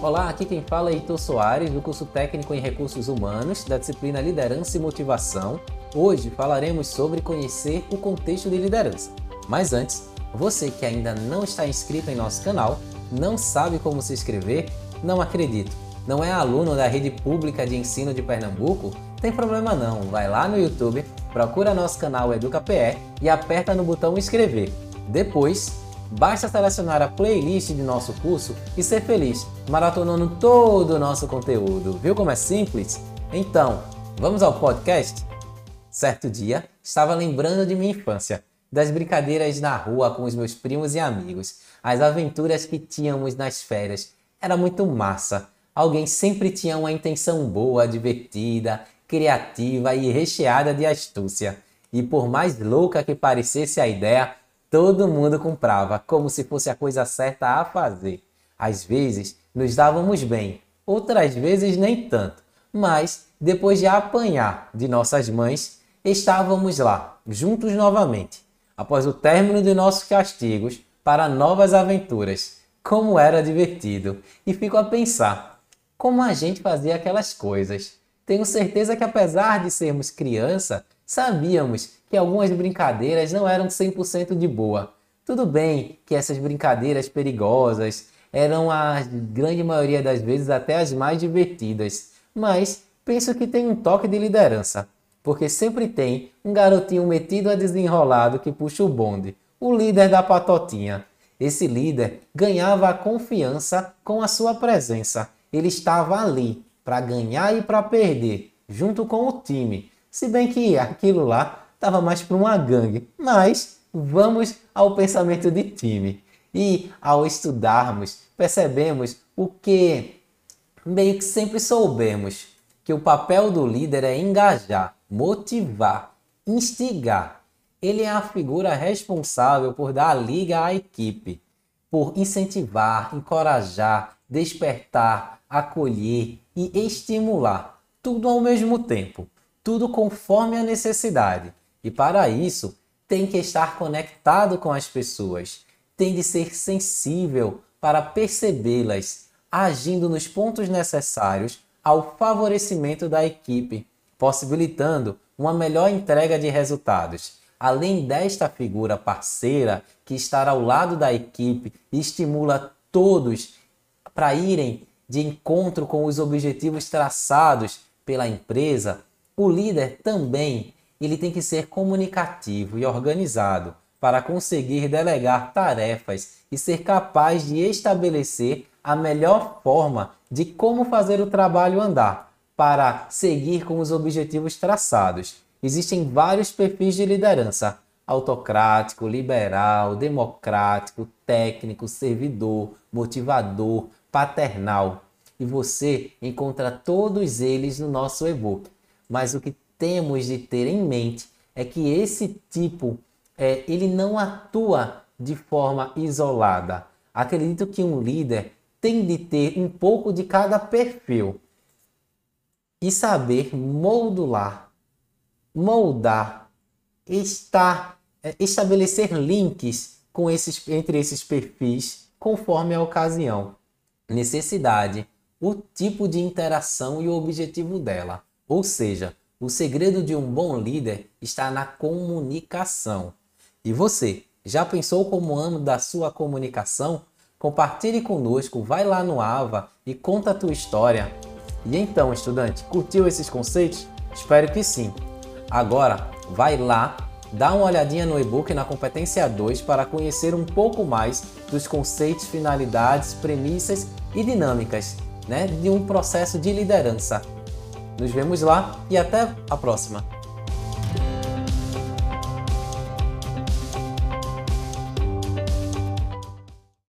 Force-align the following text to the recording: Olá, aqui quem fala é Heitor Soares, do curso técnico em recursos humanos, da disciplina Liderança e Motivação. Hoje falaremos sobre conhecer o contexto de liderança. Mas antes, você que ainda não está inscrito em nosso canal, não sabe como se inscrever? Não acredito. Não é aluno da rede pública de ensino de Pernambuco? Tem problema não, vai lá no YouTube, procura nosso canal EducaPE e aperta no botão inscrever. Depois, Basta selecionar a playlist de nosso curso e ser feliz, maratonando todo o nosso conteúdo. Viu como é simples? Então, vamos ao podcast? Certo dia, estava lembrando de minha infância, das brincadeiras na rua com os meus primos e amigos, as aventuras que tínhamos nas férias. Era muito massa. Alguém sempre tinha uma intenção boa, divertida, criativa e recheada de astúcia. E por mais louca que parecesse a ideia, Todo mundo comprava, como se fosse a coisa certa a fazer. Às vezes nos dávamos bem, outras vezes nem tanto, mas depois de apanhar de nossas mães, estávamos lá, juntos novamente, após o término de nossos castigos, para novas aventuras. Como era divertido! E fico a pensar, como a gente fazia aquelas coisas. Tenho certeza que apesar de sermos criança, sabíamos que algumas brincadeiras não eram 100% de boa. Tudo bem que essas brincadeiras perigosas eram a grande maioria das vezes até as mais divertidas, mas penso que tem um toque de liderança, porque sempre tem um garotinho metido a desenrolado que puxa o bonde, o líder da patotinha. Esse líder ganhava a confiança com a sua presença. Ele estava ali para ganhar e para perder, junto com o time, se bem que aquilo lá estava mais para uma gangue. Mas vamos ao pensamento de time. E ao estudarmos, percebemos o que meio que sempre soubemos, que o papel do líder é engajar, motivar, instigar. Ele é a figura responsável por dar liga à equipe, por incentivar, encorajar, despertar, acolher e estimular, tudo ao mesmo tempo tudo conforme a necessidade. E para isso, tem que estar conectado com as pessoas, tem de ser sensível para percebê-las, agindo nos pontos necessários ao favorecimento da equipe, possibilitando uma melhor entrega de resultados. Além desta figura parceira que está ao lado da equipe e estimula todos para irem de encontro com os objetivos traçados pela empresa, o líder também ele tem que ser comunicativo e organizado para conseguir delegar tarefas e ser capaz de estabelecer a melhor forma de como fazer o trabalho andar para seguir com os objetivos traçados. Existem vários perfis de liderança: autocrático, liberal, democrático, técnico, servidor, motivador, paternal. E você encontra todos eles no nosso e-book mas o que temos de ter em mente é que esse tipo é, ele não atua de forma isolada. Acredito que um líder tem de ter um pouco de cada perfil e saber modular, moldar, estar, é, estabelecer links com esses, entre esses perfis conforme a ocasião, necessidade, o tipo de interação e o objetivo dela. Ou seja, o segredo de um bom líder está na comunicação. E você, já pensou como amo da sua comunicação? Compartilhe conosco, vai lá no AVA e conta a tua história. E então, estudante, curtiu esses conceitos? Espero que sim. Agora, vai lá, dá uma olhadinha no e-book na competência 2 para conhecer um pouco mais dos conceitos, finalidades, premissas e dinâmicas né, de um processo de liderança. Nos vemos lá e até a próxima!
Olá, 0.00 0.28
aqui 0.28 0.44
quem 0.44 0.62
fala 0.62 0.90
é 0.90 0.92
Heitor 0.92 1.18
Soares, 1.18 1.70
do 1.70 1.82
curso 1.82 2.06
técnico 2.06 2.54
em 2.54 2.60
recursos 2.60 3.08
humanos, 3.08 3.64
da 3.64 3.78
disciplina 3.78 4.20
Liderança 4.20 4.76
e 4.76 4.80
Motivação. 4.80 5.58
Hoje 5.92 6.30
falaremos 6.30 6.86
sobre 6.86 7.20
conhecer 7.20 7.84
o 7.90 7.96
contexto 7.96 8.48
de 8.48 8.58
liderança. 8.58 9.10
Mas 9.48 9.72
antes, 9.72 10.08
você 10.32 10.70
que 10.70 10.86
ainda 10.86 11.16
não 11.16 11.42
está 11.42 11.66
inscrito 11.66 12.12
em 12.12 12.14
nosso 12.14 12.44
canal, 12.44 12.78
não 13.10 13.36
sabe 13.36 13.80
como 13.80 14.00
se 14.00 14.12
inscrever? 14.12 14.70
Não 15.02 15.20
acredito. 15.20 15.76
Não 16.06 16.22
é 16.22 16.30
aluno 16.30 16.76
da 16.76 16.86
rede 16.86 17.10
pública 17.10 17.66
de 17.66 17.74
ensino 17.74 18.14
de 18.14 18.22
Pernambuco? 18.22 18.92
Tem 19.20 19.32
problema 19.32 19.74
não, 19.74 20.02
vai 20.02 20.28
lá 20.28 20.46
no 20.46 20.56
YouTube, 20.56 21.04
procura 21.32 21.74
nosso 21.74 21.98
canal 21.98 22.32
EducaPE 22.32 22.96
e 23.20 23.28
aperta 23.28 23.74
no 23.74 23.82
botão 23.82 24.16
inscrever. 24.16 24.72
Depois, 25.08 25.72
Basta 26.10 26.48
selecionar 26.48 27.02
a 27.02 27.08
playlist 27.08 27.68
de 27.68 27.82
nosso 27.82 28.14
curso 28.14 28.56
e 28.76 28.82
ser 28.82 29.02
feliz, 29.02 29.46
maratonando 29.68 30.36
todo 30.40 30.94
o 30.94 30.98
nosso 30.98 31.28
conteúdo. 31.28 31.98
Viu 31.98 32.14
como 32.14 32.30
é 32.30 32.34
simples? 32.34 32.98
Então, 33.30 33.82
vamos 34.18 34.42
ao 34.42 34.58
podcast? 34.58 35.26
Certo 35.90 36.30
dia, 36.30 36.64
estava 36.82 37.14
lembrando 37.14 37.66
de 37.66 37.74
minha 37.74 37.90
infância, 37.90 38.42
das 38.72 38.90
brincadeiras 38.90 39.60
na 39.60 39.76
rua 39.76 40.14
com 40.14 40.22
os 40.24 40.34
meus 40.34 40.54
primos 40.54 40.94
e 40.94 40.98
amigos, 40.98 41.56
as 41.82 42.00
aventuras 42.00 42.64
que 42.64 42.78
tínhamos 42.78 43.34
nas 43.34 43.60
férias. 43.60 44.12
Era 44.40 44.56
muito 44.56 44.86
massa. 44.86 45.48
Alguém 45.74 46.06
sempre 46.06 46.50
tinha 46.50 46.78
uma 46.78 46.90
intenção 46.90 47.46
boa, 47.46 47.86
divertida, 47.86 48.80
criativa 49.06 49.94
e 49.94 50.10
recheada 50.10 50.72
de 50.72 50.86
astúcia. 50.86 51.58
E 51.92 52.02
por 52.02 52.28
mais 52.28 52.58
louca 52.58 53.02
que 53.02 53.14
parecesse 53.14 53.80
a 53.80 53.86
ideia, 53.86 54.34
Todo 54.70 55.08
mundo 55.08 55.38
comprava, 55.38 55.98
como 55.98 56.28
se 56.28 56.44
fosse 56.44 56.68
a 56.68 56.74
coisa 56.74 57.04
certa 57.04 57.60
a 57.60 57.64
fazer. 57.64 58.22
Às 58.58 58.84
vezes 58.84 59.36
nos 59.54 59.74
dávamos 59.74 60.22
bem, 60.22 60.60
outras 60.84 61.34
vezes 61.34 61.76
nem 61.76 62.08
tanto, 62.08 62.42
mas 62.72 63.26
depois 63.40 63.78
de 63.78 63.86
apanhar 63.86 64.68
de 64.74 64.86
nossas 64.86 65.28
mães, 65.28 65.80
estávamos 66.04 66.78
lá, 66.78 67.18
juntos 67.26 67.72
novamente, 67.72 68.44
após 68.76 69.06
o 69.06 69.12
término 69.12 69.62
de 69.62 69.72
nossos 69.74 70.04
castigos, 70.04 70.80
para 71.02 71.28
novas 71.28 71.72
aventuras. 71.72 72.58
Como 72.82 73.18
era 73.18 73.42
divertido! 73.42 74.22
E 74.46 74.52
fico 74.52 74.76
a 74.76 74.84
pensar, 74.84 75.60
como 75.96 76.22
a 76.22 76.34
gente 76.34 76.60
fazia 76.60 76.96
aquelas 76.96 77.32
coisas. 77.32 77.94
Tenho 78.26 78.44
certeza 78.44 78.94
que 78.94 79.04
apesar 79.04 79.62
de 79.62 79.70
sermos 79.70 80.10
criança, 80.10 80.84
sabíamos 81.08 81.94
que 82.10 82.18
algumas 82.18 82.50
brincadeiras 82.50 83.32
não 83.32 83.48
eram 83.48 83.68
100% 83.68 84.36
de 84.36 84.46
boa. 84.46 84.92
Tudo 85.24 85.46
bem 85.46 85.98
que 86.04 86.14
essas 86.14 86.36
brincadeiras 86.36 87.08
perigosas 87.08 88.08
eram 88.30 88.70
a 88.70 89.00
grande 89.00 89.64
maioria 89.64 90.02
das 90.02 90.20
vezes 90.20 90.50
até 90.50 90.76
as 90.76 90.92
mais 90.92 91.18
divertidas, 91.18 92.10
mas 92.34 92.82
penso 93.06 93.34
que 93.34 93.46
tem 93.46 93.66
um 93.66 93.74
toque 93.74 94.06
de 94.06 94.18
liderança, 94.18 94.86
porque 95.22 95.48
sempre 95.48 95.88
tem 95.88 96.30
um 96.44 96.52
garotinho 96.52 97.06
metido 97.06 97.48
a 97.48 97.54
desenrolado 97.54 98.38
que 98.38 98.52
puxa 98.52 98.84
o 98.84 98.88
bonde, 98.88 99.34
o 99.58 99.74
líder 99.74 100.10
da 100.10 100.22
patotinha. 100.22 101.06
Esse 101.40 101.66
líder 101.66 102.20
ganhava 102.34 102.86
a 102.86 102.94
confiança 102.94 103.94
com 104.04 104.20
a 104.20 104.28
sua 104.28 104.54
presença. 104.54 105.30
Ele 105.50 105.68
estava 105.68 106.20
ali 106.22 106.62
para 106.84 107.00
ganhar 107.00 107.56
e 107.56 107.62
para 107.62 107.82
perder, 107.82 108.52
junto 108.68 109.06
com 109.06 109.26
o 109.26 109.40
time, 109.40 109.90
se 110.18 110.26
bem 110.26 110.52
que 110.52 110.76
aquilo 110.76 111.24
lá 111.24 111.64
estava 111.74 112.00
mais 112.00 112.22
para 112.22 112.36
uma 112.36 112.56
gangue. 112.56 113.08
Mas 113.16 113.78
vamos 113.94 114.56
ao 114.74 114.96
pensamento 114.96 115.48
de 115.48 115.62
time. 115.70 116.24
E 116.52 116.90
ao 117.00 117.24
estudarmos, 117.24 118.22
percebemos 118.36 119.18
o 119.36 119.46
que 119.46 120.20
meio 120.84 121.14
que 121.14 121.24
sempre 121.24 121.60
soubemos, 121.60 122.48
que 122.82 122.92
o 122.92 122.98
papel 122.98 123.52
do 123.52 123.64
líder 123.64 124.02
é 124.02 124.18
engajar, 124.18 124.96
motivar, 125.08 126.16
instigar. 126.44 127.42
Ele 127.80 128.02
é 128.02 128.10
a 128.10 128.20
figura 128.20 128.74
responsável 128.74 129.72
por 129.72 129.92
dar 129.92 130.14
liga 130.14 130.64
à 130.64 130.74
equipe, 130.74 131.40
por 131.88 132.12
incentivar, 132.16 133.14
encorajar, 133.14 134.16
despertar, 134.28 135.38
acolher 135.48 136.40
e 136.56 136.72
estimular, 136.74 137.80
tudo 138.02 138.28
ao 138.28 138.40
mesmo 138.40 138.80
tempo 138.80 139.28
tudo 139.68 139.86
conforme 139.90 140.56
a 140.56 140.62
necessidade. 140.62 141.52
E 141.84 141.90
para 141.90 142.26
isso, 142.26 142.74
tem 143.06 143.26
que 143.26 143.36
estar 143.36 143.76
conectado 143.76 144.56
com 144.56 144.72
as 144.72 144.88
pessoas, 144.88 145.60
tem 145.94 146.14
de 146.14 146.22
ser 146.22 146.54
sensível 146.54 147.60
para 147.78 148.00
percebê-las, 148.00 149.26
agindo 149.52 150.08
nos 150.08 150.26
pontos 150.26 150.70
necessários 150.70 151.60
ao 151.84 152.16
favorecimento 152.16 153.10
da 153.10 153.26
equipe, 153.26 153.86
possibilitando 154.16 155.18
uma 155.36 155.52
melhor 155.52 155.90
entrega 155.90 156.38
de 156.38 156.48
resultados. 156.48 157.34
Além 157.60 158.06
desta 158.06 158.48
figura 158.48 158.96
parceira 158.96 159.84
que 160.02 160.14
está 160.14 160.48
ao 160.48 160.62
lado 160.62 160.96
da 160.96 161.12
equipe 161.12 161.74
e 161.92 162.00
estimula 162.00 162.74
todos 162.90 163.56
para 164.14 164.34
irem 164.34 164.88
de 165.06 165.20
encontro 165.20 165.86
com 165.86 166.06
os 166.06 166.18
objetivos 166.18 166.88
traçados 166.88 167.80
pela 168.06 168.26
empresa, 168.26 169.04
o 169.38 169.48
líder 169.48 170.00
também 170.02 170.74
ele 171.00 171.16
tem 171.16 171.30
que 171.30 171.40
ser 171.40 171.68
comunicativo 171.68 172.76
e 172.76 172.84
organizado 172.84 173.72
para 174.00 174.20
conseguir 174.20 174.88
delegar 174.88 175.52
tarefas 175.52 176.38
e 176.50 176.58
ser 176.58 176.78
capaz 176.78 177.46
de 177.46 177.58
estabelecer 177.58 178.66
a 178.82 178.96
melhor 178.96 179.60
forma 179.62 180.10
de 180.28 180.44
como 180.44 180.84
fazer 180.84 181.20
o 181.20 181.28
trabalho 181.28 181.80
andar 181.80 182.32
para 182.56 183.06
seguir 183.10 183.64
com 183.64 183.78
os 183.78 183.92
objetivos 183.92 184.56
traçados. 184.56 185.36
Existem 185.62 186.10
vários 186.10 186.50
perfis 186.50 186.96
de 186.96 187.06
liderança: 187.06 187.78
autocrático, 188.04 189.06
liberal, 189.06 189.94
democrático, 189.94 191.08
técnico, 191.24 191.86
servidor, 191.86 192.70
motivador, 192.92 193.86
paternal. 194.10 195.04
E 195.38 195.44
você 195.44 196.10
encontra 196.20 196.72
todos 196.72 197.40
eles 197.40 197.78
no 197.78 197.88
nosso 197.88 198.26
e-book 198.26 198.68
mas 199.08 199.34
o 199.34 199.40
que 199.40 199.54
temos 199.78 200.26
de 200.26 200.38
ter 200.38 200.66
em 200.66 200.82
mente 200.82 201.28
é 201.54 201.64
que 201.64 201.88
esse 201.88 202.40
tipo 202.50 202.98
é, 203.36 203.64
ele 203.66 203.86
não 203.86 204.18
atua 204.18 205.04
de 205.18 205.34
forma 205.34 205.92
isolada. 205.96 206.86
Acredito 207.14 207.66
que 207.66 207.82
um 207.82 208.00
líder 208.00 208.52
tem 208.80 209.04
de 209.06 209.18
ter 209.18 209.58
um 209.58 209.68
pouco 209.68 210.12
de 210.12 210.24
cada 210.24 210.58
perfil 210.58 211.40
e 212.80 212.92
saber 212.92 213.54
modular, 213.56 214.70
moldar, 215.54 216.50
estar, 217.06 218.00
é, 218.22 218.34
estabelecer 218.38 219.12
links 219.12 219.98
com 220.12 220.30
esses, 220.30 220.66
entre 220.68 220.98
esses 220.98 221.24
perfis 221.24 222.08
conforme 222.18 222.74
a 222.74 222.82
ocasião, 222.82 223.56
necessidade, 224.08 225.06
o 225.40 225.54
tipo 225.54 226.08
de 226.08 226.18
interação 226.18 227.00
e 227.00 227.08
o 227.08 227.12
objetivo 227.12 227.78
dela. 227.78 228.24
Ou 228.48 228.62
seja, 228.62 229.14
o 229.38 229.50
segredo 229.50 230.02
de 230.02 230.16
um 230.16 230.22
bom 230.22 230.58
líder 230.58 231.10
está 231.20 231.50
na 231.50 231.66
comunicação. 231.66 233.12
E 233.62 233.74
você, 233.74 234.22
já 234.44 234.64
pensou 234.64 235.04
como 235.10 235.38
amo 235.38 235.58
da 235.58 235.78
sua 235.78 236.10
comunicação? 236.10 237.02
Compartilhe 237.38 238.00
conosco, 238.00 238.62
vai 238.62 238.84
lá 238.84 239.04
no 239.04 239.20
AVA 239.20 239.68
e 239.84 239.94
conta 239.94 240.30
a 240.30 240.34
tua 240.34 240.50
história. 240.50 241.12
E 241.66 241.76
então, 241.76 242.10
estudante, 242.10 242.64
curtiu 242.64 243.06
esses 243.06 243.28
conceitos? 243.28 243.86
Espero 244.14 244.50
que 244.50 244.64
sim. 244.64 244.94
Agora, 245.50 246.10
vai 246.30 246.56
lá, 246.56 246.96
dá 247.30 247.52
uma 247.52 247.66
olhadinha 247.66 248.06
no 248.06 248.18
e-book 248.18 248.54
na 248.54 248.64
competência 248.64 249.28
2 249.28 249.60
para 249.60 249.84
conhecer 249.84 250.34
um 250.34 250.46
pouco 250.46 250.84
mais 250.84 251.22
dos 251.50 251.66
conceitos, 251.66 252.24
finalidades, 252.24 253.12
premissas 253.12 253.86
e 254.14 254.24
dinâmicas 254.24 254.96
né, 255.28 255.46
de 255.46 255.68
um 255.68 255.84
processo 255.84 256.38
de 256.38 256.52
liderança. 256.52 257.20
Nos 257.98 258.10
vemos 258.12 258.42
lá 258.42 258.78
e 258.88 258.96
até 258.96 259.34
a 259.50 259.56
próxima! 259.56 260.17